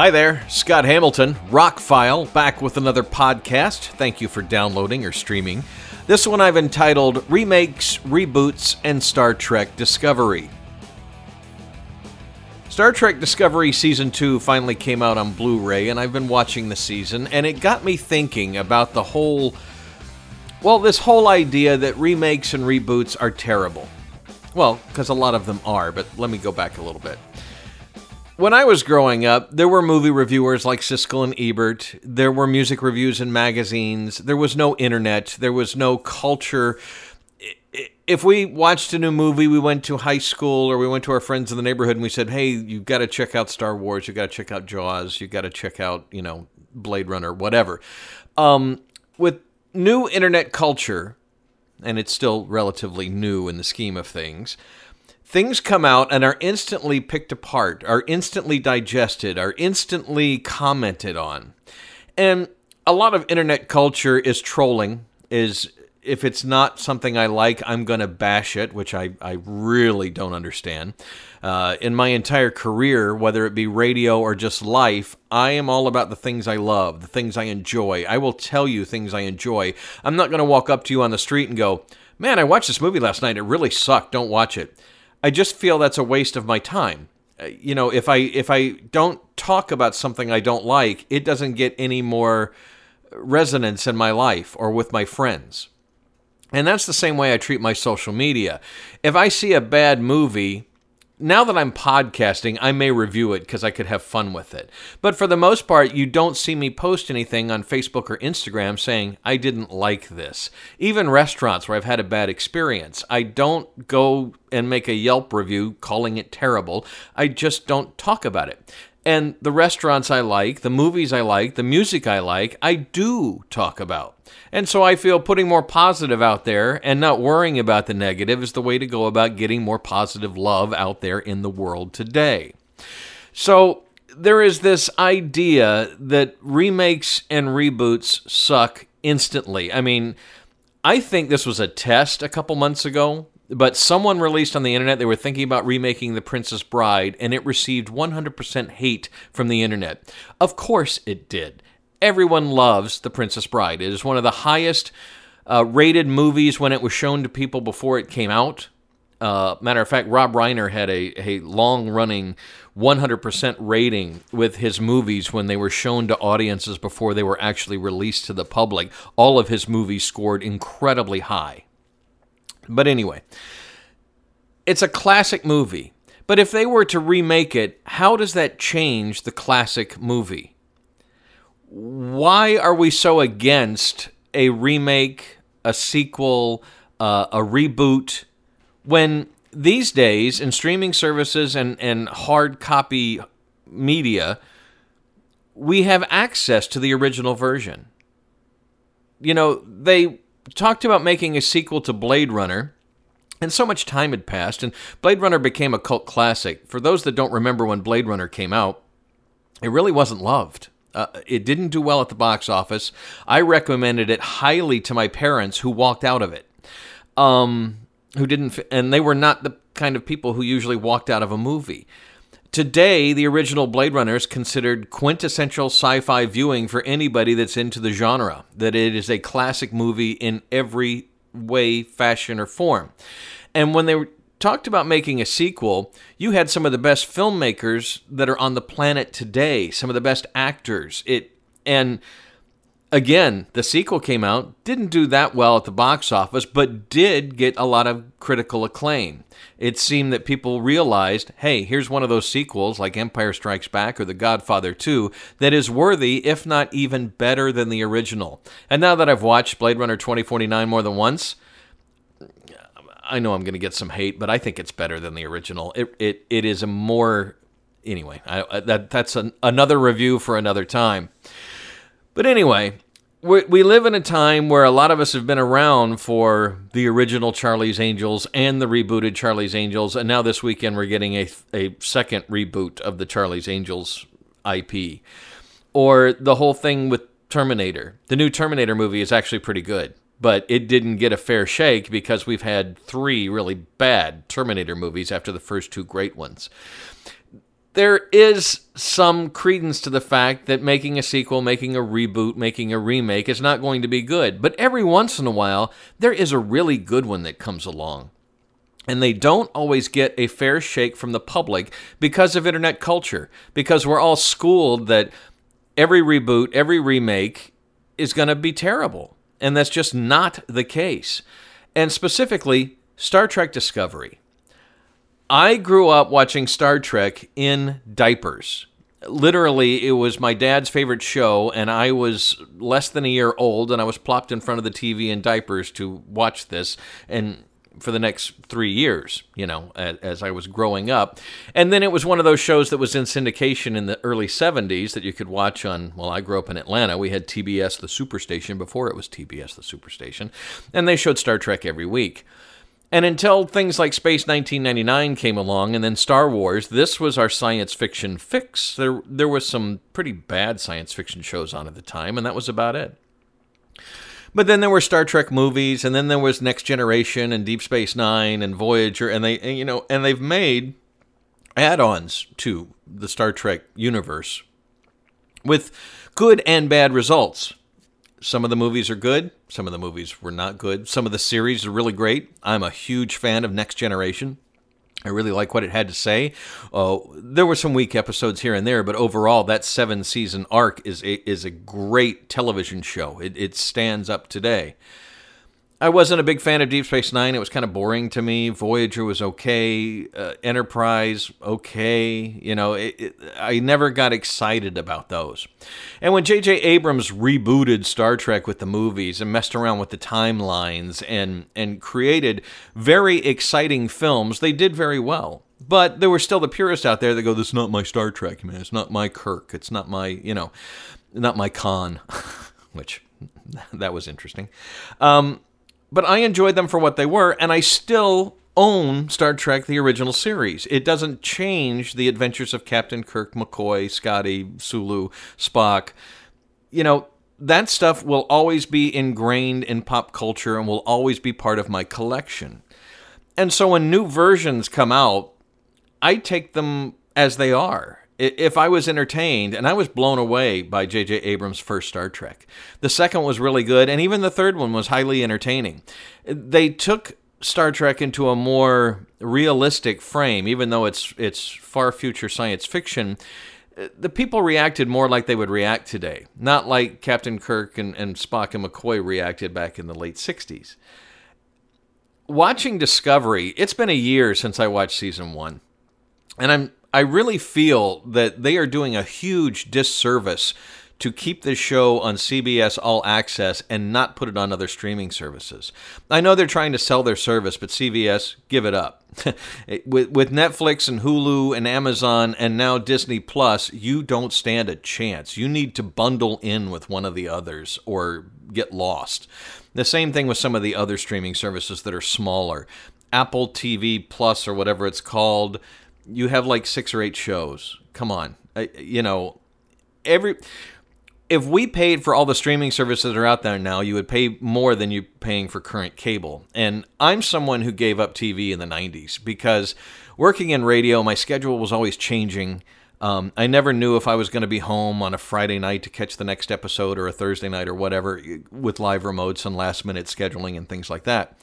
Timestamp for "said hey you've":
42.08-42.86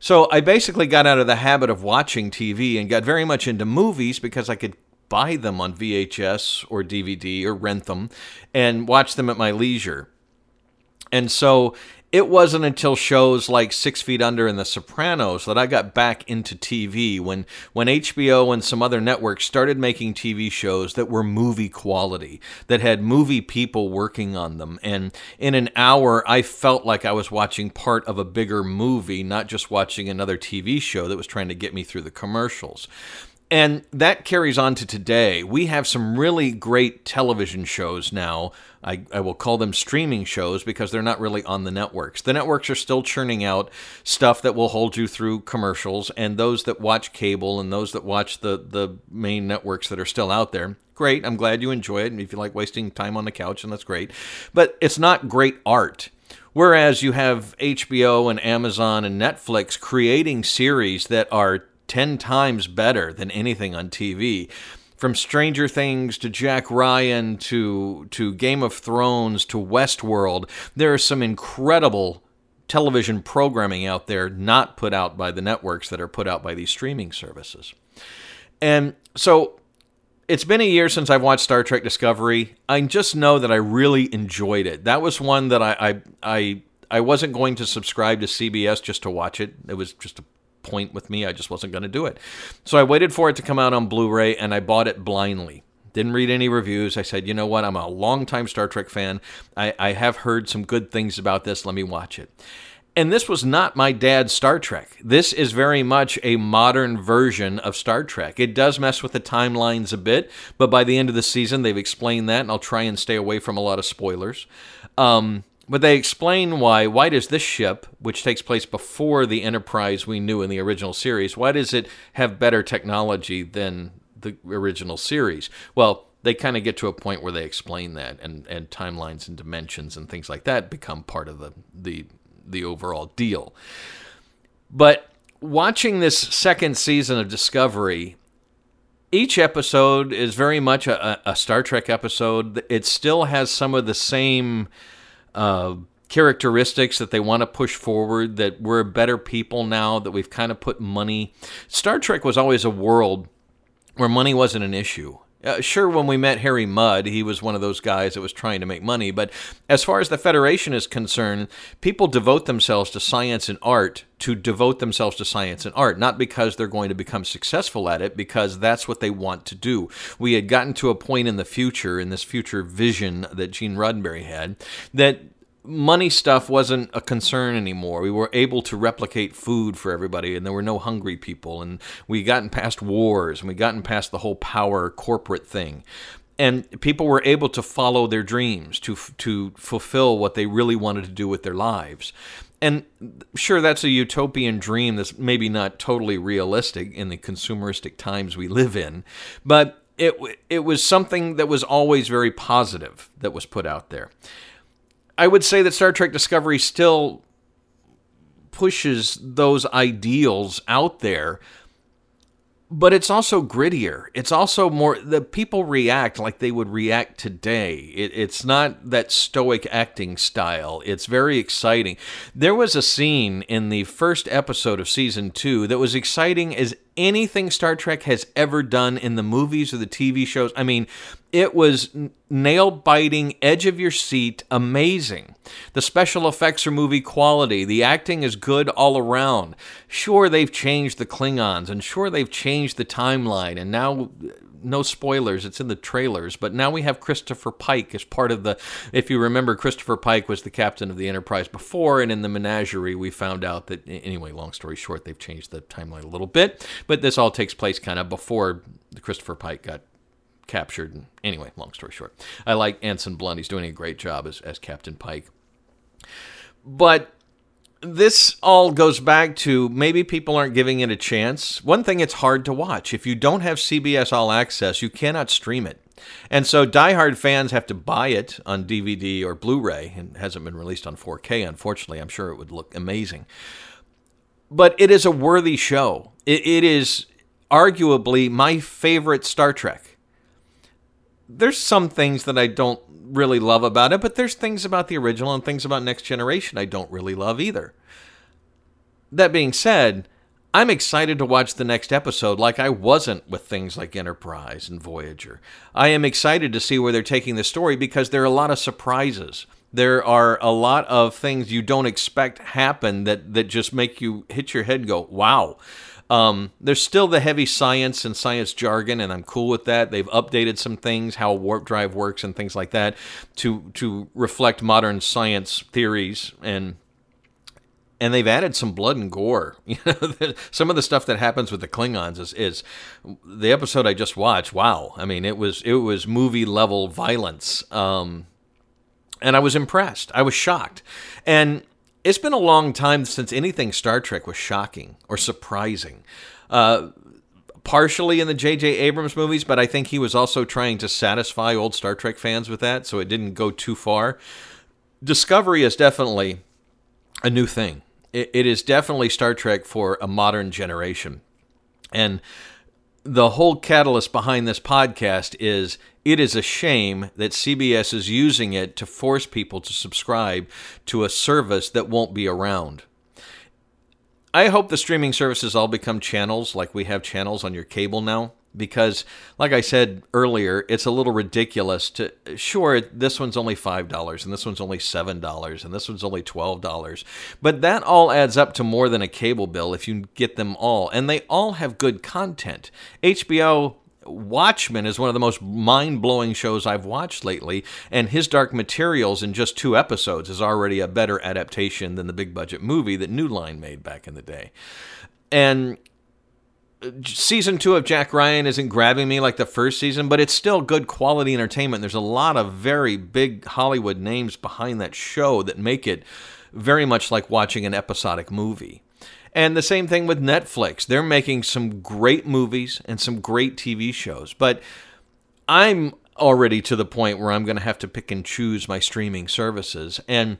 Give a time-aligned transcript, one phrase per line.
[0.00, 3.48] So I basically got out of the habit of watching TV and got very much
[3.48, 4.76] into movies because I could
[5.08, 8.10] buy them on VHS or DVD or rent them
[8.54, 10.08] and watch them at my leisure.
[11.10, 11.74] And so
[12.10, 16.28] it wasn't until shows like Six Feet Under and The Sopranos that I got back
[16.28, 21.22] into TV when, when HBO and some other networks started making TV shows that were
[21.22, 24.78] movie quality, that had movie people working on them.
[24.82, 29.22] And in an hour, I felt like I was watching part of a bigger movie,
[29.22, 32.88] not just watching another TV show that was trying to get me through the commercials.
[33.50, 35.42] And that carries on to today.
[35.42, 38.52] We have some really great television shows now.
[38.84, 42.20] I, I, will call them streaming shows because they're not really on the networks.
[42.22, 43.70] The networks are still churning out
[44.04, 48.04] stuff that will hold you through commercials, and those that watch cable and those that
[48.04, 51.24] watch the, the main networks that are still out there, great.
[51.24, 52.12] I'm glad you enjoy it.
[52.12, 54.10] And if you like wasting time on the couch, and that's great.
[54.52, 56.10] But it's not great art.
[56.52, 63.12] Whereas you have HBO and Amazon and Netflix creating series that are 10 times better
[63.12, 64.48] than anything on TV.
[64.96, 71.04] from Stranger Things to Jack Ryan to to Game of Thrones to Westworld, there is
[71.04, 72.22] some incredible
[72.66, 76.54] television programming out there not put out by the networks that are put out by
[76.54, 77.74] these streaming services.
[78.60, 79.58] And so
[80.28, 82.56] it's been a year since I've watched Star Trek Discovery.
[82.68, 84.84] I just know that I really enjoyed it.
[84.84, 89.02] That was one that I I I, I wasn't going to subscribe to CBS just
[89.04, 89.54] to watch it.
[89.68, 90.24] It was just a
[90.62, 91.26] point with me.
[91.26, 92.18] I just wasn't going to do it.
[92.64, 95.04] So I waited for it to come out on Blu ray and I bought it
[95.04, 95.64] blindly.
[95.92, 96.96] Didn't read any reviews.
[96.96, 97.64] I said, you know what?
[97.64, 99.20] I'm a longtime Star Trek fan.
[99.56, 101.64] I, I have heard some good things about this.
[101.64, 102.30] Let me watch it.
[102.98, 104.98] And this was not my dad's Star Trek.
[105.02, 108.40] This is very much a modern version of Star Trek.
[108.40, 111.62] It does mess with the timelines a bit, but by the end of the season,
[111.62, 114.48] they've explained that, and I'll try and stay away from a lot of spoilers.
[114.96, 116.86] Um, but they explain why.
[116.86, 120.94] Why does this ship, which takes place before the Enterprise we knew in the original
[120.94, 125.50] series, why does it have better technology than the original series?
[125.74, 129.28] Well, they kind of get to a point where they explain that, and, and timelines
[129.28, 132.06] and dimensions and things like that become part of the the
[132.44, 133.54] the overall deal.
[134.70, 135.10] But
[135.40, 138.16] watching this second season of Discovery,
[139.12, 142.64] each episode is very much a, a Star Trek episode.
[142.68, 144.68] It still has some of the same
[145.34, 145.76] uh,
[146.08, 150.50] characteristics that they want to push forward, that we're better people now, that we've kind
[150.50, 151.34] of put money.
[151.68, 153.28] Star Trek was always a world
[153.96, 155.18] where money wasn't an issue.
[155.44, 158.32] Uh, sure, when we met Harry Mudd, he was one of those guys that was
[158.32, 159.12] trying to make money.
[159.12, 159.30] But
[159.68, 161.46] as far as the Federation is concerned,
[161.80, 166.18] people devote themselves to science and art to devote themselves to science and art, not
[166.18, 169.88] because they're going to become successful at it, because that's what they want to do.
[170.18, 173.76] We had gotten to a point in the future, in this future vision that Gene
[173.76, 174.56] Roddenberry had,
[174.92, 175.20] that
[175.68, 178.00] money stuff wasn't a concern anymore.
[178.00, 181.62] We were able to replicate food for everybody, and there were no hungry people.
[181.62, 185.84] And we gotten past wars, and we gotten past the whole power corporate thing.
[186.38, 191.04] And people were able to follow their dreams, to to fulfill what they really wanted
[191.04, 192.12] to do with their lives.
[192.60, 192.84] And
[193.36, 198.48] sure, that's a utopian dream that's maybe not totally realistic in the consumeristic times we
[198.48, 199.04] live in,
[199.44, 200.14] but it
[200.48, 204.10] it was something that was always very positive that was put out there.
[205.18, 207.22] I would say that Star Trek Discovery still
[208.52, 211.40] pushes those ideals out there
[212.70, 214.06] but it's also grittier.
[214.14, 217.76] It's also more the people react like they would react today.
[217.76, 220.82] It, it's not that stoic acting style.
[220.84, 221.96] It's very exciting.
[222.34, 226.74] There was a scene in the first episode of season two that was exciting as
[226.98, 230.52] anything Star Trek has ever done in the movies or the TV shows.
[230.54, 230.86] I mean,
[231.32, 231.90] it was
[232.28, 235.34] nail biting, edge of your seat, amazing.
[235.72, 237.64] The special effects are movie quality.
[237.64, 239.54] The acting is good all around.
[239.86, 244.10] Sure, they've changed the Klingons, and sure, they've changed the timeline, and now
[244.62, 248.42] no spoilers, it's in the trailers, but now we have Christopher Pike as part of
[248.42, 248.58] the.
[248.92, 252.28] If you remember, Christopher Pike was the captain of the Enterprise before, and in the
[252.28, 256.26] menagerie, we found out that, anyway, long story short, they've changed the timeline a little
[256.26, 258.62] bit, but this all takes place kind of before
[259.00, 259.82] Christopher Pike got
[260.46, 261.04] captured.
[261.22, 262.14] Anyway, long story short,
[262.46, 263.38] I like Anson Mount.
[263.38, 265.28] He's doing a great job as, as Captain Pike.
[266.64, 267.14] But
[267.80, 271.62] this all goes back to maybe people aren't giving it a chance.
[271.62, 272.92] One thing, it's hard to watch.
[272.92, 275.80] If you don't have CBS All Access, you cannot stream it.
[276.30, 279.92] And so diehard fans have to buy it on DVD or Blu ray.
[279.96, 281.98] and hasn't been released on 4K, unfortunately.
[281.98, 283.26] I'm sure it would look amazing.
[284.50, 286.12] But it is a worthy show.
[286.26, 287.06] it, it is
[287.50, 289.97] arguably my favorite Star Trek
[291.28, 294.98] there's some things that I don't really love about it, but there's things about the
[294.98, 297.74] original and things about Next Generation I don't really love either.
[299.12, 300.08] That being said,
[300.52, 304.82] I'm excited to watch the next episode like I wasn't with things like Enterprise and
[304.82, 305.40] Voyager.
[305.74, 308.50] I am excited to see where they're taking the story because there are a lot
[308.50, 309.46] of surprises.
[309.72, 314.24] There are a lot of things you don't expect happen that, that just make you
[314.30, 315.58] hit your head go, wow.
[316.10, 319.90] Um, there's still the heavy science and science jargon, and I'm cool with that.
[319.90, 322.96] They've updated some things, how warp drive works, and things like that,
[323.36, 326.76] to to reflect modern science theories and
[328.00, 329.56] and they've added some blood and gore.
[329.66, 332.62] You know, some of the stuff that happens with the Klingons is, is
[333.24, 334.52] the episode I just watched.
[334.52, 338.26] Wow, I mean, it was it was movie level violence, um,
[339.20, 340.10] and I was impressed.
[340.14, 340.82] I was shocked,
[341.26, 341.62] and
[342.04, 346.04] it's been a long time since anything Star Trek was shocking or surprising.
[346.50, 346.88] Uh,
[347.64, 348.66] partially in the J.J.
[348.78, 352.48] Abrams movies, but I think he was also trying to satisfy old Star Trek fans
[352.48, 354.18] with that, so it didn't go too far.
[355.04, 356.40] Discovery is definitely
[357.22, 357.82] a new thing.
[358.12, 361.20] it, it is definitely Star Trek for a modern generation.
[361.92, 362.20] And
[363.10, 368.52] the whole catalyst behind this podcast is it is a shame that CBS is using
[368.52, 370.46] it to force people to subscribe
[370.84, 372.82] to a service that won't be around.
[374.34, 378.02] I hope the streaming services all become channels like we have channels on your cable
[378.02, 379.04] now because
[379.38, 384.32] like I said earlier, it's a little ridiculous to sure this one's only $5 and
[384.32, 387.04] this one's only $7 and this one's only $12.
[387.40, 390.56] But that all adds up to more than a cable bill if you get them
[390.56, 392.70] all and they all have good content.
[393.02, 393.76] HBO
[394.08, 398.54] Watchmen is one of the most mind blowing shows I've watched lately, and His Dark
[398.54, 402.96] Materials in just two episodes is already a better adaptation than the big budget movie
[402.96, 404.50] that New Line made back in the day.
[405.30, 405.76] And
[407.04, 410.60] season two of Jack Ryan isn't grabbing me like the first season, but it's still
[410.60, 411.80] good quality entertainment.
[411.80, 416.04] There's a lot of very big Hollywood names behind that show that make it
[416.52, 418.82] very much like watching an episodic movie.
[419.34, 420.86] And the same thing with Netflix.
[420.86, 424.32] They're making some great movies and some great TV shows.
[424.32, 424.62] But
[425.48, 428.78] I'm already to the point where I'm going to have to pick and choose my
[428.78, 430.00] streaming services.
[430.08, 430.38] And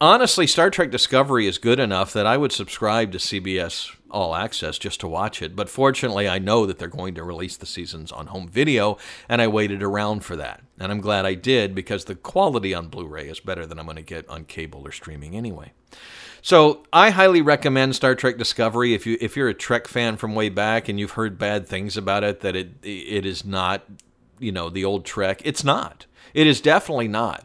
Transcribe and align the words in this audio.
honestly, 0.00 0.46
Star 0.46 0.70
Trek 0.70 0.90
Discovery 0.90 1.46
is 1.46 1.58
good 1.58 1.78
enough 1.78 2.12
that 2.12 2.26
I 2.26 2.36
would 2.36 2.52
subscribe 2.52 3.12
to 3.12 3.18
CBS 3.18 3.94
All 4.14 4.34
Access 4.34 4.78
just 4.78 5.00
to 5.00 5.08
watch 5.08 5.42
it. 5.42 5.54
But 5.56 5.68
fortunately, 5.68 6.28
I 6.28 6.38
know 6.38 6.64
that 6.66 6.78
they're 6.78 6.88
going 6.88 7.14
to 7.16 7.24
release 7.24 7.56
the 7.56 7.66
seasons 7.66 8.12
on 8.12 8.28
home 8.28 8.48
video, 8.48 8.96
and 9.28 9.42
I 9.42 9.48
waited 9.48 9.82
around 9.82 10.24
for 10.24 10.36
that. 10.36 10.62
And 10.78 10.90
I'm 10.90 11.00
glad 11.00 11.26
I 11.26 11.34
did 11.34 11.74
because 11.74 12.04
the 12.04 12.14
quality 12.14 12.72
on 12.72 12.88
Blu 12.88 13.06
ray 13.06 13.28
is 13.28 13.40
better 13.40 13.66
than 13.66 13.78
I'm 13.78 13.86
going 13.86 13.96
to 13.96 14.02
get 14.02 14.28
on 14.28 14.44
cable 14.44 14.86
or 14.86 14.92
streaming 14.92 15.36
anyway. 15.36 15.72
So 16.40 16.84
I 16.92 17.10
highly 17.10 17.42
recommend 17.42 17.96
Star 17.96 18.14
Trek 18.14 18.36
Discovery 18.36 18.94
if 18.94 19.06
you 19.06 19.16
if 19.20 19.36
you're 19.36 19.48
a 19.48 19.54
Trek 19.54 19.88
fan 19.88 20.16
from 20.16 20.34
way 20.34 20.50
back 20.50 20.88
and 20.88 21.00
you've 21.00 21.12
heard 21.12 21.38
bad 21.38 21.66
things 21.66 21.96
about 21.96 22.22
it 22.22 22.40
that 22.40 22.54
it 22.54 22.72
it 22.82 23.24
is 23.24 23.44
not 23.44 23.84
you 24.38 24.52
know 24.52 24.68
the 24.68 24.84
old 24.84 25.04
Trek. 25.04 25.40
It's 25.44 25.64
not. 25.64 26.06
It 26.32 26.46
is 26.46 26.60
definitely 26.60 27.08
not. 27.08 27.44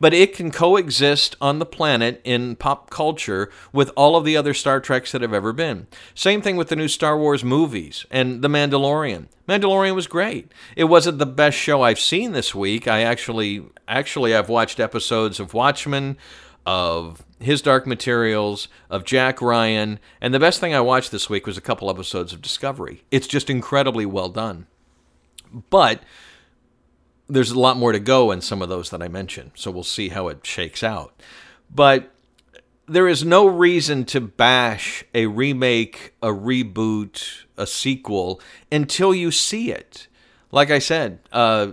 But 0.00 0.14
it 0.14 0.34
can 0.34 0.50
coexist 0.50 1.36
on 1.40 1.58
the 1.58 1.66
planet 1.66 2.20
in 2.24 2.56
pop 2.56 2.90
culture 2.90 3.50
with 3.72 3.90
all 3.96 4.16
of 4.16 4.24
the 4.24 4.36
other 4.36 4.54
Star 4.54 4.80
Treks 4.80 5.12
that 5.12 5.22
have 5.22 5.32
ever 5.32 5.52
been. 5.52 5.86
Same 6.14 6.42
thing 6.42 6.56
with 6.56 6.68
the 6.68 6.76
new 6.76 6.88
Star 6.88 7.18
Wars 7.18 7.44
movies 7.44 8.06
and 8.10 8.42
The 8.42 8.48
Mandalorian. 8.48 9.26
Mandalorian 9.48 9.94
was 9.94 10.06
great. 10.06 10.52
It 10.76 10.84
wasn't 10.84 11.18
the 11.18 11.26
best 11.26 11.56
show 11.56 11.82
I've 11.82 11.98
seen 11.98 12.32
this 12.32 12.54
week. 12.54 12.86
I 12.86 13.02
actually 13.02 13.64
actually 13.86 14.34
I've 14.34 14.48
watched 14.48 14.78
episodes 14.78 15.40
of 15.40 15.54
Watchmen, 15.54 16.18
of 16.66 17.24
his 17.40 17.62
Dark 17.62 17.86
Materials, 17.86 18.68
of 18.90 19.04
Jack 19.04 19.40
Ryan, 19.40 19.98
and 20.20 20.34
the 20.34 20.40
best 20.40 20.60
thing 20.60 20.74
I 20.74 20.80
watched 20.80 21.10
this 21.10 21.30
week 21.30 21.46
was 21.46 21.56
a 21.56 21.62
couple 21.62 21.88
episodes 21.88 22.32
of 22.32 22.42
Discovery. 22.42 23.04
It's 23.10 23.26
just 23.26 23.48
incredibly 23.48 24.04
well 24.04 24.28
done. 24.28 24.66
But 25.70 26.02
there's 27.28 27.50
a 27.50 27.58
lot 27.58 27.76
more 27.76 27.92
to 27.92 28.00
go 28.00 28.30
in 28.30 28.40
some 28.40 28.62
of 28.62 28.68
those 28.68 28.90
that 28.90 29.02
I 29.02 29.08
mentioned, 29.08 29.52
so 29.54 29.70
we'll 29.70 29.84
see 29.84 30.08
how 30.08 30.28
it 30.28 30.46
shakes 30.46 30.82
out. 30.82 31.20
But 31.72 32.10
there 32.86 33.06
is 33.06 33.24
no 33.24 33.46
reason 33.46 34.04
to 34.06 34.20
bash 34.20 35.04
a 35.14 35.26
remake, 35.26 36.14
a 36.22 36.28
reboot, 36.28 37.44
a 37.56 37.66
sequel 37.66 38.40
until 38.72 39.14
you 39.14 39.30
see 39.30 39.70
it. 39.70 40.08
Like 40.50 40.70
I 40.70 40.78
said, 40.78 41.20
uh, 41.30 41.72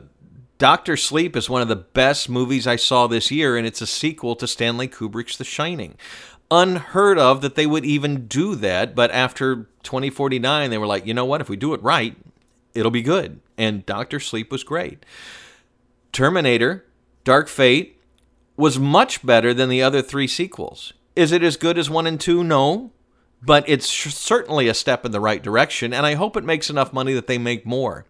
Doctor 0.58 0.98
Sleep 0.98 1.36
is 1.36 1.50
one 1.50 1.62
of 1.62 1.68
the 1.70 1.76
best 1.76 2.30
movies 2.30 2.68
I 2.68 2.76
saw 2.76 3.08
this 3.08 3.32
year, 3.32 3.58
and 3.58 3.66
it's 3.66 3.82
a 3.82 3.88
sequel 3.88 4.36
to 4.36 4.48
Stanley 4.48 4.88
Kubrick's 4.88 5.38
The 5.38 5.44
Shining. 5.44 5.96
Unheard 6.52 7.18
of 7.18 7.42
that 7.42 7.56
they 7.56 7.66
would 7.66 7.86
even 7.86 8.28
do 8.28 8.56
that, 8.56 8.94
but 8.94 9.12
after 9.12 9.68
2049, 9.84 10.70
they 10.70 10.78
were 10.78 10.88
like, 10.88 11.06
you 11.06 11.14
know 11.14 11.26
what? 11.26 11.42
If 11.42 11.50
we 11.50 11.56
do 11.56 11.74
it 11.74 11.82
right, 11.82 12.16
it'll 12.74 12.92
be 12.92 13.02
good. 13.02 13.40
And 13.58 13.86
Doctor 13.86 14.20
Sleep 14.20 14.52
was 14.52 14.64
great. 14.64 15.06
Terminator, 16.16 16.86
Dark 17.24 17.48
Fate 17.48 18.02
was 18.58 18.80
much 18.80 19.26
better 19.26 19.54
than 19.54 19.70
the 19.70 19.84
other 19.84 20.02
three 20.02 20.28
sequels. 20.28 20.94
Is 21.16 21.32
it 21.32 21.44
as 21.44 21.58
good 21.58 21.78
as 21.78 21.90
one 21.90 22.08
and 22.08 22.20
two? 22.20 22.44
No. 22.44 22.92
But 23.42 23.68
it's 23.68 23.88
certainly 23.88 24.68
a 24.68 24.74
step 24.74 25.06
in 25.06 25.12
the 25.12 25.20
right 25.20 25.44
direction, 25.44 25.94
and 25.94 26.06
I 26.06 26.16
hope 26.16 26.36
it 26.36 26.44
makes 26.44 26.70
enough 26.70 26.94
money 26.94 27.14
that 27.14 27.28
they 27.28 27.38
make 27.38 27.66
more 27.66 28.06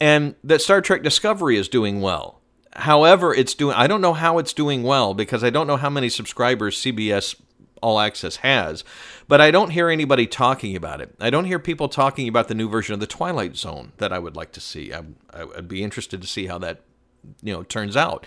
and 0.00 0.34
that 0.44 0.62
Star 0.62 0.80
Trek 0.80 1.02
Discovery 1.02 1.56
is 1.56 1.68
doing 1.68 2.00
well. 2.00 2.40
However, 2.74 3.34
it's 3.34 3.54
doing 3.54 3.74
I 3.74 3.86
don't 3.86 4.00
know 4.00 4.12
how 4.12 4.38
it's 4.38 4.52
doing 4.52 4.82
well 4.82 5.14
because 5.14 5.42
I 5.42 5.50
don't 5.50 5.66
know 5.66 5.76
how 5.76 5.90
many 5.90 6.08
subscribers 6.08 6.76
CBS 6.76 7.34
All 7.82 7.98
Access 7.98 8.36
has, 8.36 8.84
but 9.26 9.40
I 9.40 9.50
don't 9.50 9.70
hear 9.70 9.88
anybody 9.88 10.26
talking 10.26 10.76
about 10.76 11.00
it. 11.00 11.14
I 11.18 11.30
don't 11.30 11.46
hear 11.46 11.58
people 11.58 11.88
talking 11.88 12.28
about 12.28 12.48
the 12.48 12.54
new 12.54 12.68
version 12.68 12.94
of 12.94 13.00
the 13.00 13.06
Twilight 13.06 13.56
Zone 13.56 13.92
that 13.96 14.12
I 14.12 14.18
would 14.18 14.36
like 14.36 14.52
to 14.52 14.60
see. 14.60 14.92
I, 14.92 15.02
I'd 15.32 15.66
be 15.66 15.82
interested 15.82 16.20
to 16.20 16.28
see 16.28 16.46
how 16.46 16.58
that 16.58 16.82
you 17.42 17.52
know 17.52 17.62
turns 17.62 17.96
out 17.96 18.26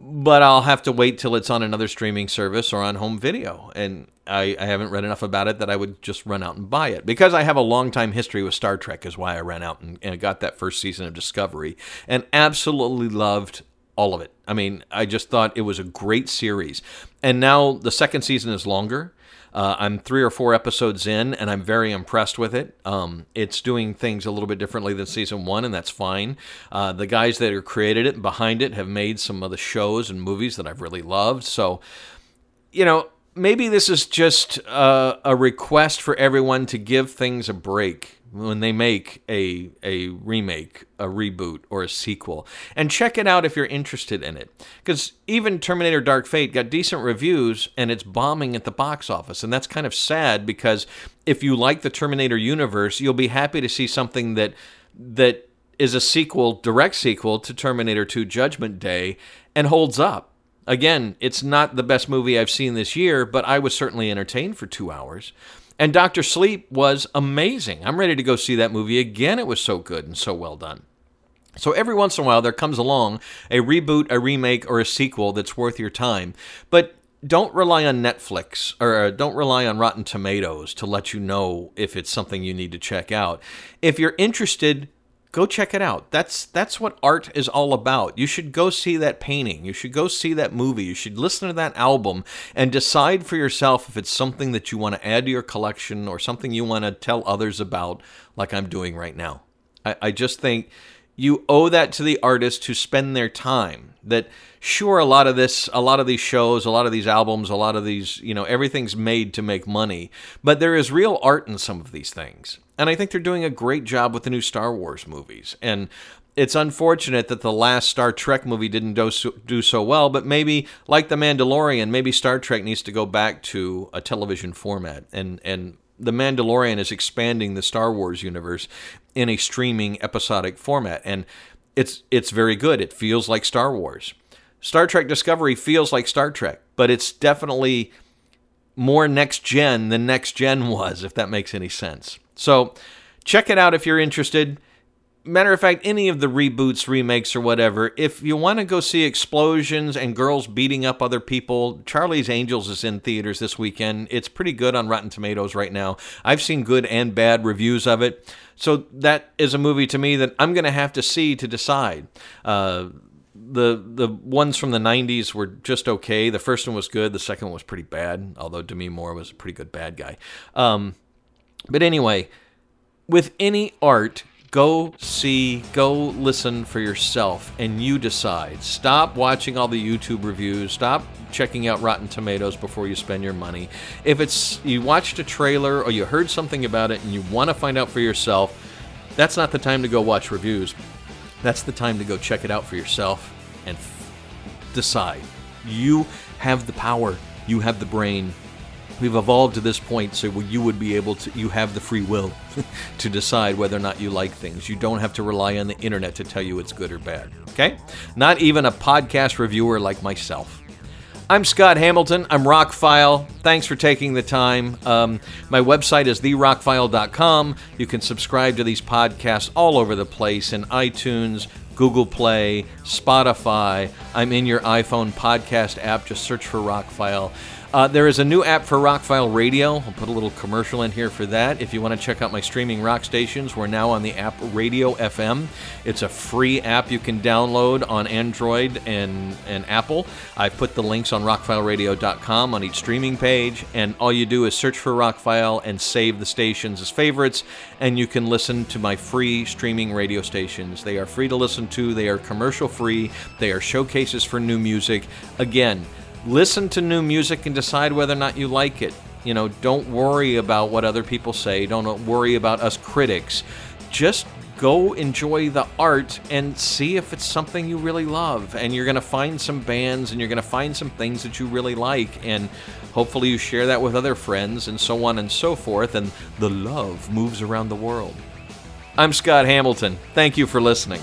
but 0.00 0.42
I'll 0.42 0.62
have 0.62 0.82
to 0.84 0.92
wait 0.92 1.18
till 1.18 1.36
it's 1.36 1.50
on 1.50 1.62
another 1.62 1.86
streaming 1.86 2.26
service 2.26 2.72
or 2.72 2.80
on 2.80 2.94
home 2.94 3.18
video. 3.18 3.70
And 3.76 4.08
I, 4.26 4.56
I, 4.58 4.64
haven't 4.64 4.88
read 4.88 5.04
enough 5.04 5.22
about 5.22 5.46
it 5.46 5.58
that 5.58 5.68
I 5.68 5.76
would 5.76 6.00
just 6.00 6.24
run 6.24 6.42
out 6.42 6.56
and 6.56 6.70
buy 6.70 6.88
it. 6.88 7.04
Because 7.04 7.34
I 7.34 7.42
have 7.42 7.56
a 7.56 7.60
long 7.60 7.90
time 7.90 8.12
history 8.12 8.42
with 8.42 8.54
Star 8.54 8.78
Trek, 8.78 9.04
is 9.04 9.18
why 9.18 9.36
I 9.36 9.40
ran 9.42 9.62
out 9.62 9.82
and, 9.82 9.98
and 10.00 10.18
got 10.18 10.40
that 10.40 10.58
first 10.58 10.80
season 10.80 11.06
of 11.06 11.12
Discovery 11.12 11.76
and 12.08 12.24
absolutely 12.32 13.10
loved 13.10 13.62
all 13.94 14.14
of 14.14 14.22
it. 14.22 14.32
I 14.48 14.54
mean, 14.54 14.84
I 14.90 15.04
just 15.04 15.28
thought 15.28 15.56
it 15.56 15.62
was 15.62 15.78
a 15.78 15.84
great 15.84 16.30
series. 16.30 16.80
And 17.22 17.38
now 17.38 17.72
the 17.72 17.90
second 17.90 18.22
season 18.22 18.52
is 18.54 18.66
longer. 18.66 19.12
Uh, 19.52 19.76
I'm 19.78 19.98
three 19.98 20.22
or 20.22 20.30
four 20.30 20.54
episodes 20.54 21.06
in, 21.06 21.34
and 21.34 21.50
I'm 21.50 21.62
very 21.62 21.92
impressed 21.92 22.38
with 22.38 22.54
it. 22.54 22.78
Um, 22.84 23.26
it's 23.34 23.60
doing 23.60 23.94
things 23.94 24.26
a 24.26 24.30
little 24.30 24.46
bit 24.46 24.58
differently 24.58 24.94
than 24.94 25.06
season 25.06 25.44
one, 25.44 25.64
and 25.64 25.74
that's 25.74 25.90
fine. 25.90 26.36
Uh, 26.70 26.92
the 26.92 27.06
guys 27.06 27.38
that 27.38 27.52
are 27.52 27.62
created 27.62 28.06
it 28.06 28.14
and 28.14 28.22
behind 28.22 28.62
it 28.62 28.74
have 28.74 28.88
made 28.88 29.18
some 29.18 29.42
of 29.42 29.50
the 29.50 29.56
shows 29.56 30.10
and 30.10 30.22
movies 30.22 30.56
that 30.56 30.66
I've 30.66 30.80
really 30.80 31.02
loved. 31.02 31.44
So, 31.44 31.80
you 32.72 32.84
know, 32.84 33.08
maybe 33.34 33.68
this 33.68 33.88
is 33.88 34.06
just 34.06 34.64
uh, 34.66 35.16
a 35.24 35.34
request 35.34 36.00
for 36.02 36.14
everyone 36.16 36.66
to 36.66 36.78
give 36.78 37.10
things 37.10 37.48
a 37.48 37.54
break 37.54 38.19
when 38.32 38.60
they 38.60 38.72
make 38.72 39.22
a 39.28 39.70
a 39.82 40.08
remake, 40.08 40.84
a 40.98 41.06
reboot, 41.06 41.60
or 41.68 41.82
a 41.82 41.88
sequel. 41.88 42.46
And 42.76 42.90
check 42.90 43.18
it 43.18 43.26
out 43.26 43.44
if 43.44 43.56
you're 43.56 43.66
interested 43.66 44.22
in 44.22 44.36
it. 44.36 44.50
Because 44.78 45.12
even 45.26 45.58
Terminator 45.58 46.00
Dark 46.00 46.26
Fate 46.26 46.52
got 46.52 46.70
decent 46.70 47.02
reviews 47.02 47.68
and 47.76 47.90
it's 47.90 48.02
bombing 48.02 48.54
at 48.54 48.64
the 48.64 48.70
box 48.70 49.10
office. 49.10 49.42
And 49.42 49.52
that's 49.52 49.66
kind 49.66 49.86
of 49.86 49.94
sad 49.94 50.46
because 50.46 50.86
if 51.26 51.42
you 51.42 51.56
like 51.56 51.82
the 51.82 51.90
Terminator 51.90 52.36
universe, 52.36 53.00
you'll 53.00 53.14
be 53.14 53.28
happy 53.28 53.60
to 53.60 53.68
see 53.68 53.86
something 53.86 54.34
that 54.34 54.54
that 54.98 55.48
is 55.78 55.94
a 55.94 56.00
sequel, 56.00 56.54
direct 56.54 56.94
sequel 56.94 57.38
to 57.40 57.54
Terminator 57.54 58.04
2 58.04 58.26
Judgment 58.26 58.78
Day 58.78 59.16
and 59.54 59.66
holds 59.66 59.98
up. 59.98 60.30
Again, 60.66 61.16
it's 61.20 61.42
not 61.42 61.74
the 61.74 61.82
best 61.82 62.08
movie 62.08 62.38
I've 62.38 62.50
seen 62.50 62.74
this 62.74 62.94
year, 62.94 63.24
but 63.24 63.44
I 63.46 63.58
was 63.58 63.74
certainly 63.74 64.10
entertained 64.10 64.58
for 64.58 64.66
two 64.66 64.92
hours. 64.92 65.32
And 65.80 65.94
Doctor 65.94 66.22
Sleep 66.22 66.70
was 66.70 67.06
amazing. 67.14 67.86
I'm 67.86 67.98
ready 67.98 68.14
to 68.14 68.22
go 68.22 68.36
see 68.36 68.54
that 68.56 68.70
movie 68.70 68.98
again. 69.00 69.38
It 69.38 69.46
was 69.46 69.62
so 69.62 69.78
good 69.78 70.04
and 70.04 70.16
so 70.16 70.34
well 70.34 70.58
done. 70.58 70.82
So 71.56 71.72
every 71.72 71.94
once 71.94 72.18
in 72.18 72.24
a 72.24 72.26
while, 72.26 72.42
there 72.42 72.52
comes 72.52 72.76
along 72.76 73.18
a 73.50 73.60
reboot, 73.60 74.06
a 74.10 74.20
remake, 74.20 74.70
or 74.70 74.78
a 74.78 74.84
sequel 74.84 75.32
that's 75.32 75.56
worth 75.56 75.78
your 75.78 75.88
time. 75.88 76.34
But 76.68 76.96
don't 77.26 77.54
rely 77.54 77.86
on 77.86 78.02
Netflix 78.02 78.74
or 78.78 79.04
uh, 79.04 79.10
don't 79.10 79.34
rely 79.34 79.64
on 79.64 79.78
Rotten 79.78 80.04
Tomatoes 80.04 80.74
to 80.74 80.84
let 80.84 81.14
you 81.14 81.20
know 81.20 81.72
if 81.76 81.96
it's 81.96 82.10
something 82.10 82.44
you 82.44 82.52
need 82.52 82.72
to 82.72 82.78
check 82.78 83.10
out. 83.10 83.42
If 83.80 83.98
you're 83.98 84.14
interested, 84.18 84.90
go 85.32 85.46
check 85.46 85.74
it 85.74 85.82
out. 85.82 86.10
That's 86.10 86.46
that's 86.46 86.80
what 86.80 86.98
art 87.02 87.30
is 87.34 87.48
all 87.48 87.72
about. 87.72 88.18
You 88.18 88.26
should 88.26 88.52
go 88.52 88.70
see 88.70 88.96
that 88.96 89.20
painting. 89.20 89.64
You 89.64 89.72
should 89.72 89.92
go 89.92 90.08
see 90.08 90.34
that 90.34 90.52
movie. 90.52 90.84
You 90.84 90.94
should 90.94 91.18
listen 91.18 91.48
to 91.48 91.54
that 91.54 91.76
album 91.76 92.24
and 92.54 92.72
decide 92.72 93.26
for 93.26 93.36
yourself 93.36 93.88
if 93.88 93.96
it's 93.96 94.10
something 94.10 94.52
that 94.52 94.72
you 94.72 94.78
want 94.78 94.96
to 94.96 95.06
add 95.06 95.26
to 95.26 95.30
your 95.30 95.42
collection 95.42 96.08
or 96.08 96.18
something 96.18 96.52
you 96.52 96.64
want 96.64 96.84
to 96.84 96.92
tell 96.92 97.22
others 97.26 97.60
about, 97.60 98.02
like 98.36 98.52
I'm 98.52 98.68
doing 98.68 98.96
right 98.96 99.16
now. 99.16 99.42
I, 99.84 99.96
I 100.02 100.10
just 100.10 100.40
think 100.40 100.68
you 101.20 101.44
owe 101.50 101.68
that 101.68 101.92
to 101.92 102.02
the 102.02 102.18
artists 102.22 102.64
who 102.64 102.72
spend 102.72 103.14
their 103.14 103.28
time. 103.28 103.92
That 104.02 104.28
sure, 104.58 104.96
a 104.96 105.04
lot 105.04 105.26
of 105.26 105.36
this, 105.36 105.68
a 105.70 105.80
lot 105.82 106.00
of 106.00 106.06
these 106.06 106.18
shows, 106.18 106.64
a 106.64 106.70
lot 106.70 106.86
of 106.86 106.92
these 106.92 107.06
albums, 107.06 107.50
a 107.50 107.56
lot 107.56 107.76
of 107.76 107.84
these, 107.84 108.18
you 108.20 108.32
know, 108.32 108.44
everything's 108.44 108.96
made 108.96 109.34
to 109.34 109.42
make 109.42 109.66
money, 109.66 110.10
but 110.42 110.60
there 110.60 110.74
is 110.74 110.90
real 110.90 111.18
art 111.22 111.46
in 111.46 111.58
some 111.58 111.78
of 111.78 111.92
these 111.92 112.08
things. 112.08 112.58
And 112.78 112.88
I 112.88 112.94
think 112.94 113.10
they're 113.10 113.20
doing 113.20 113.44
a 113.44 113.50
great 113.50 113.84
job 113.84 114.14
with 114.14 114.22
the 114.22 114.30
new 114.30 114.40
Star 114.40 114.74
Wars 114.74 115.06
movies. 115.06 115.58
And 115.60 115.90
it's 116.36 116.54
unfortunate 116.54 117.28
that 117.28 117.42
the 117.42 117.52
last 117.52 117.90
Star 117.90 118.12
Trek 118.12 118.46
movie 118.46 118.70
didn't 118.70 118.94
do 118.94 119.10
so, 119.10 119.32
do 119.44 119.60
so 119.60 119.82
well, 119.82 120.08
but 120.08 120.24
maybe, 120.24 120.66
like 120.86 121.10
The 121.10 121.16
Mandalorian, 121.16 121.90
maybe 121.90 122.12
Star 122.12 122.38
Trek 122.38 122.64
needs 122.64 122.80
to 122.80 122.92
go 122.92 123.04
back 123.04 123.42
to 123.42 123.90
a 123.92 124.00
television 124.00 124.54
format. 124.54 125.04
And, 125.12 125.38
and 125.44 125.76
The 126.00 126.12
Mandalorian 126.12 126.78
is 126.78 126.90
expanding 126.90 127.54
the 127.54 127.62
Star 127.62 127.92
Wars 127.92 128.22
universe 128.22 128.68
in 129.14 129.28
a 129.28 129.36
streaming 129.36 130.02
episodic 130.02 130.58
format. 130.58 131.02
And 131.04 131.26
it's, 131.76 132.02
it's 132.10 132.30
very 132.30 132.56
good. 132.56 132.80
It 132.80 132.92
feels 132.92 133.28
like 133.28 133.44
Star 133.44 133.76
Wars. 133.76 134.14
Star 134.60 134.86
Trek 134.86 135.08
Discovery 135.08 135.54
feels 135.54 135.92
like 135.92 136.08
Star 136.08 136.30
Trek, 136.30 136.60
but 136.76 136.90
it's 136.90 137.12
definitely 137.12 137.92
more 138.76 139.08
next 139.08 139.44
gen 139.44 139.88
than 139.88 140.06
next 140.06 140.32
gen 140.32 140.68
was, 140.68 141.04
if 141.04 141.14
that 141.14 141.28
makes 141.28 141.54
any 141.54 141.68
sense. 141.68 142.18
So 142.34 142.74
check 143.24 143.50
it 143.50 143.58
out 143.58 143.74
if 143.74 143.86
you're 143.86 143.98
interested 143.98 144.58
matter 145.24 145.52
of 145.52 145.60
fact, 145.60 145.82
any 145.84 146.08
of 146.08 146.20
the 146.20 146.26
reboots, 146.26 146.88
remakes, 146.88 147.36
or 147.36 147.40
whatever, 147.40 147.92
if 147.96 148.22
you 148.22 148.36
want 148.36 148.58
to 148.58 148.64
go 148.64 148.80
see 148.80 149.04
explosions 149.04 149.96
and 149.96 150.16
girls 150.16 150.46
beating 150.46 150.84
up 150.84 151.02
other 151.02 151.20
people, 151.20 151.80
Charlie's 151.84 152.28
Angels 152.28 152.68
is 152.68 152.84
in 152.84 153.00
theaters 153.00 153.38
this 153.38 153.58
weekend. 153.58 154.08
It's 154.10 154.28
pretty 154.28 154.52
good 154.52 154.74
on 154.74 154.88
Rotten 154.88 155.10
Tomatoes 155.10 155.54
right 155.54 155.72
now. 155.72 155.96
I've 156.24 156.42
seen 156.42 156.64
good 156.64 156.86
and 156.86 157.14
bad 157.14 157.44
reviews 157.44 157.86
of 157.86 158.02
it. 158.02 158.34
So 158.56 158.84
that 158.92 159.30
is 159.38 159.54
a 159.54 159.58
movie 159.58 159.86
to 159.88 159.98
me 159.98 160.16
that 160.16 160.34
I'm 160.38 160.52
going 160.52 160.64
to 160.64 160.70
have 160.70 160.92
to 160.94 161.02
see 161.02 161.36
to 161.36 161.48
decide. 161.48 162.06
Uh, 162.44 162.88
the 163.34 163.82
the 163.84 164.06
ones 164.06 164.56
from 164.56 164.70
the 164.70 164.78
90s 164.78 165.34
were 165.34 165.46
just 165.46 165.88
okay. 165.88 166.30
The 166.30 166.38
first 166.38 166.66
one 166.66 166.76
was 166.76 166.88
good. 166.88 167.12
The 167.12 167.18
second 167.18 167.48
one 167.48 167.54
was 167.54 167.62
pretty 167.62 167.82
bad, 167.84 168.34
although 168.38 168.62
Demi 168.62 168.88
Moore 168.88 169.14
was 169.14 169.30
a 169.30 169.34
pretty 169.34 169.54
good 169.54 169.72
bad 169.72 169.96
guy. 169.96 170.18
Um, 170.54 170.94
but 171.68 171.82
anyway, 171.82 172.28
with 173.08 173.32
any 173.40 173.72
art, 173.80 174.24
Go 174.50 174.94
see, 174.98 175.62
go 175.72 175.92
listen 175.94 176.64
for 176.64 176.80
yourself, 176.80 177.52
and 177.60 177.80
you 177.80 178.00
decide. 178.00 178.64
Stop 178.64 179.14
watching 179.14 179.56
all 179.56 179.68
the 179.68 179.80
YouTube 179.80 180.24
reviews. 180.24 180.72
Stop 180.72 181.04
checking 181.30 181.68
out 181.68 181.80
Rotten 181.80 182.08
Tomatoes 182.08 182.56
before 182.56 182.88
you 182.88 182.96
spend 182.96 183.22
your 183.22 183.32
money. 183.32 183.68
If 184.02 184.18
it's 184.18 184.60
you 184.64 184.82
watched 184.82 185.20
a 185.20 185.24
trailer 185.24 185.84
or 185.84 185.92
you 185.92 186.04
heard 186.04 186.28
something 186.30 186.64
about 186.64 186.90
it 186.90 187.00
and 187.04 187.14
you 187.14 187.22
want 187.30 187.48
to 187.48 187.54
find 187.54 187.78
out 187.78 187.90
for 187.90 188.00
yourself, 188.00 188.56
that's 189.14 189.36
not 189.36 189.52
the 189.52 189.58
time 189.58 189.82
to 189.82 189.88
go 189.88 190.00
watch 190.00 190.32
reviews. 190.32 190.74
That's 191.44 191.62
the 191.62 191.72
time 191.72 191.98
to 191.98 192.04
go 192.04 192.16
check 192.16 192.44
it 192.44 192.50
out 192.50 192.64
for 192.64 192.74
yourself 192.74 193.32
and 193.66 193.76
f- 193.76 194.12
decide. 194.74 195.22
You 195.64 196.06
have 196.38 196.66
the 196.66 196.72
power. 196.72 197.16
You 197.46 197.60
have 197.60 197.78
the 197.78 197.86
brain 197.86 198.34
we've 199.00 199.16
evolved 199.16 199.54
to 199.54 199.60
this 199.60 199.78
point 199.78 200.14
so 200.14 200.28
you 200.40 200.60
would 200.62 200.78
be 200.78 200.96
able 200.96 201.14
to 201.14 201.30
you 201.38 201.48
have 201.48 201.74
the 201.74 201.80
free 201.80 202.02
will 202.02 202.32
to 202.98 203.08
decide 203.08 203.56
whether 203.56 203.76
or 203.76 203.80
not 203.80 204.00
you 204.00 204.10
like 204.10 204.32
things 204.32 204.68
you 204.68 204.76
don't 204.76 204.98
have 204.98 205.12
to 205.12 205.22
rely 205.22 205.58
on 205.58 205.66
the 205.66 205.78
internet 205.78 206.14
to 206.14 206.24
tell 206.24 206.42
you 206.42 206.58
it's 206.58 206.72
good 206.72 206.92
or 206.92 206.98
bad 206.98 207.30
okay 207.48 207.78
not 208.16 208.38
even 208.40 208.66
a 208.66 208.72
podcast 208.72 209.38
reviewer 209.38 209.80
like 209.80 210.02
myself 210.02 210.62
I'm 211.30 211.44
Scott 211.44 211.76
Hamilton. 211.76 212.26
I'm 212.28 212.42
Rockfile. 212.42 213.28
Thanks 213.44 213.64
for 213.64 213.76
taking 213.76 214.14
the 214.14 214.22
time. 214.22 214.76
Um, 214.84 215.20
my 215.48 215.60
website 215.60 216.06
is 216.06 216.20
therockfile.com. 216.20 217.54
You 217.78 217.86
can 217.86 218.00
subscribe 218.00 218.56
to 218.56 218.64
these 218.64 218.80
podcasts 218.80 219.48
all 219.54 219.78
over 219.78 219.94
the 219.94 220.04
place 220.04 220.52
in 220.52 220.64
iTunes, 220.64 221.46
Google 221.76 222.04
Play, 222.04 222.64
Spotify. 222.82 223.92
I'm 224.12 224.32
in 224.32 224.44
your 224.44 224.58
iPhone 224.62 225.12
podcast 225.12 225.78
app. 225.80 226.04
Just 226.04 226.24
search 226.24 226.48
for 226.48 226.58
Rockfile. 226.58 227.30
Uh, 227.72 227.86
there 227.86 228.08
is 228.08 228.18
a 228.18 228.24
new 228.24 228.42
app 228.42 228.64
for 228.64 228.78
Rockfile 228.78 229.32
Radio. 229.32 229.76
I'll 229.76 229.92
put 229.92 230.08
a 230.08 230.12
little 230.12 230.32
commercial 230.32 230.82
in 230.82 230.90
here 230.90 231.08
for 231.08 231.24
that. 231.26 231.62
If 231.62 231.72
you 231.72 231.80
want 231.80 231.94
to 231.94 232.04
check 232.04 232.20
out 232.20 232.32
my 232.32 232.40
streaming 232.40 232.82
rock 232.82 233.04
stations, 233.04 233.54
we're 233.54 233.68
now 233.68 233.90
on 233.90 234.02
the 234.02 234.12
app 234.14 234.34
Radio 234.52 234.94
FM. 234.94 235.46
It's 235.84 236.02
a 236.02 236.08
free 236.08 236.60
app 236.62 236.90
you 236.90 236.98
can 236.98 237.20
download 237.20 237.88
on 237.88 238.08
Android 238.08 238.82
and, 238.86 239.36
and 239.46 239.64
Apple. 239.68 240.04
I've 240.36 240.56
put 240.56 240.74
the 240.74 240.82
links 240.82 241.12
on 241.12 241.22
rockfileradio.com 241.22 242.54
on 242.54 242.64
each 242.64 242.74
streaming 242.74 243.16
page, 243.16 243.64
and 243.72 243.94
all 244.00 244.12
you 244.12 244.26
do 244.26 244.46
is 244.46 244.56
search 244.56 244.76
for 244.76 244.92
Rockfile 244.92 245.62
and 245.64 245.80
save 245.80 246.18
the 246.18 246.26
stations 246.26 246.80
as 246.80 246.90
favorites, 246.90 247.44
and 247.78 247.96
you 247.96 248.08
can 248.08 248.26
listen 248.26 248.64
to 248.64 248.80
my 248.80 248.96
free 248.96 249.44
streaming 249.44 249.92
radio 249.92 250.22
stations. 250.22 250.82
They 250.82 250.98
are 250.98 251.06
free 251.06 251.28
to 251.28 251.36
listen 251.36 251.68
to, 251.68 251.94
they 251.94 252.08
are 252.08 252.18
commercial 252.18 252.66
free, 252.66 253.12
they 253.38 253.52
are 253.52 253.60
showcases 253.60 254.24
for 254.24 254.40
new 254.40 254.58
music. 254.58 255.04
Again, 255.38 255.86
listen 256.26 256.68
to 256.70 256.80
new 256.80 257.02
music 257.02 257.46
and 257.46 257.54
decide 257.54 257.92
whether 257.92 258.12
or 258.12 258.16
not 258.16 258.36
you 258.36 258.48
like 258.48 258.82
it. 258.82 258.94
You 259.24 259.34
know, 259.34 259.48
don't 259.48 259.90
worry 259.90 260.36
about 260.36 260.70
what 260.70 260.84
other 260.84 261.02
people 261.02 261.32
say. 261.32 261.66
Don't 261.66 262.06
worry 262.06 262.34
about 262.34 262.60
us 262.60 262.76
critics. 262.76 263.42
Just 263.90 264.26
go 264.56 264.92
enjoy 264.92 265.48
the 265.50 265.66
art 265.78 266.20
and 266.30 266.56
see 266.56 266.96
if 266.96 267.12
it's 267.12 267.24
something 267.24 267.68
you 267.68 267.76
really 267.76 268.04
love. 268.04 268.54
And 268.54 268.74
you're 268.74 268.84
going 268.84 268.94
to 268.94 269.00
find 269.00 269.40
some 269.40 269.60
bands 269.60 270.12
and 270.12 270.20
you're 270.20 270.28
going 270.28 270.36
to 270.36 270.42
find 270.42 270.76
some 270.76 270.90
things 270.90 271.22
that 271.22 271.38
you 271.38 271.46
really 271.46 271.74
like. 271.74 272.24
And 272.26 272.48
hopefully 272.92 273.28
you 273.28 273.38
share 273.38 273.66
that 273.66 273.80
with 273.80 273.94
other 273.94 274.14
friends 274.14 274.68
and 274.68 274.78
so 274.78 275.04
on 275.04 275.18
and 275.18 275.30
so 275.30 275.54
forth. 275.54 275.94
And 275.94 276.10
the 276.38 276.50
love 276.50 277.12
moves 277.12 277.42
around 277.42 277.68
the 277.68 277.76
world. 277.76 278.14
I'm 278.98 279.12
Scott 279.12 279.46
Hamilton. 279.46 279.98
Thank 280.14 280.36
you 280.36 280.46
for 280.46 280.60
listening. 280.60 281.00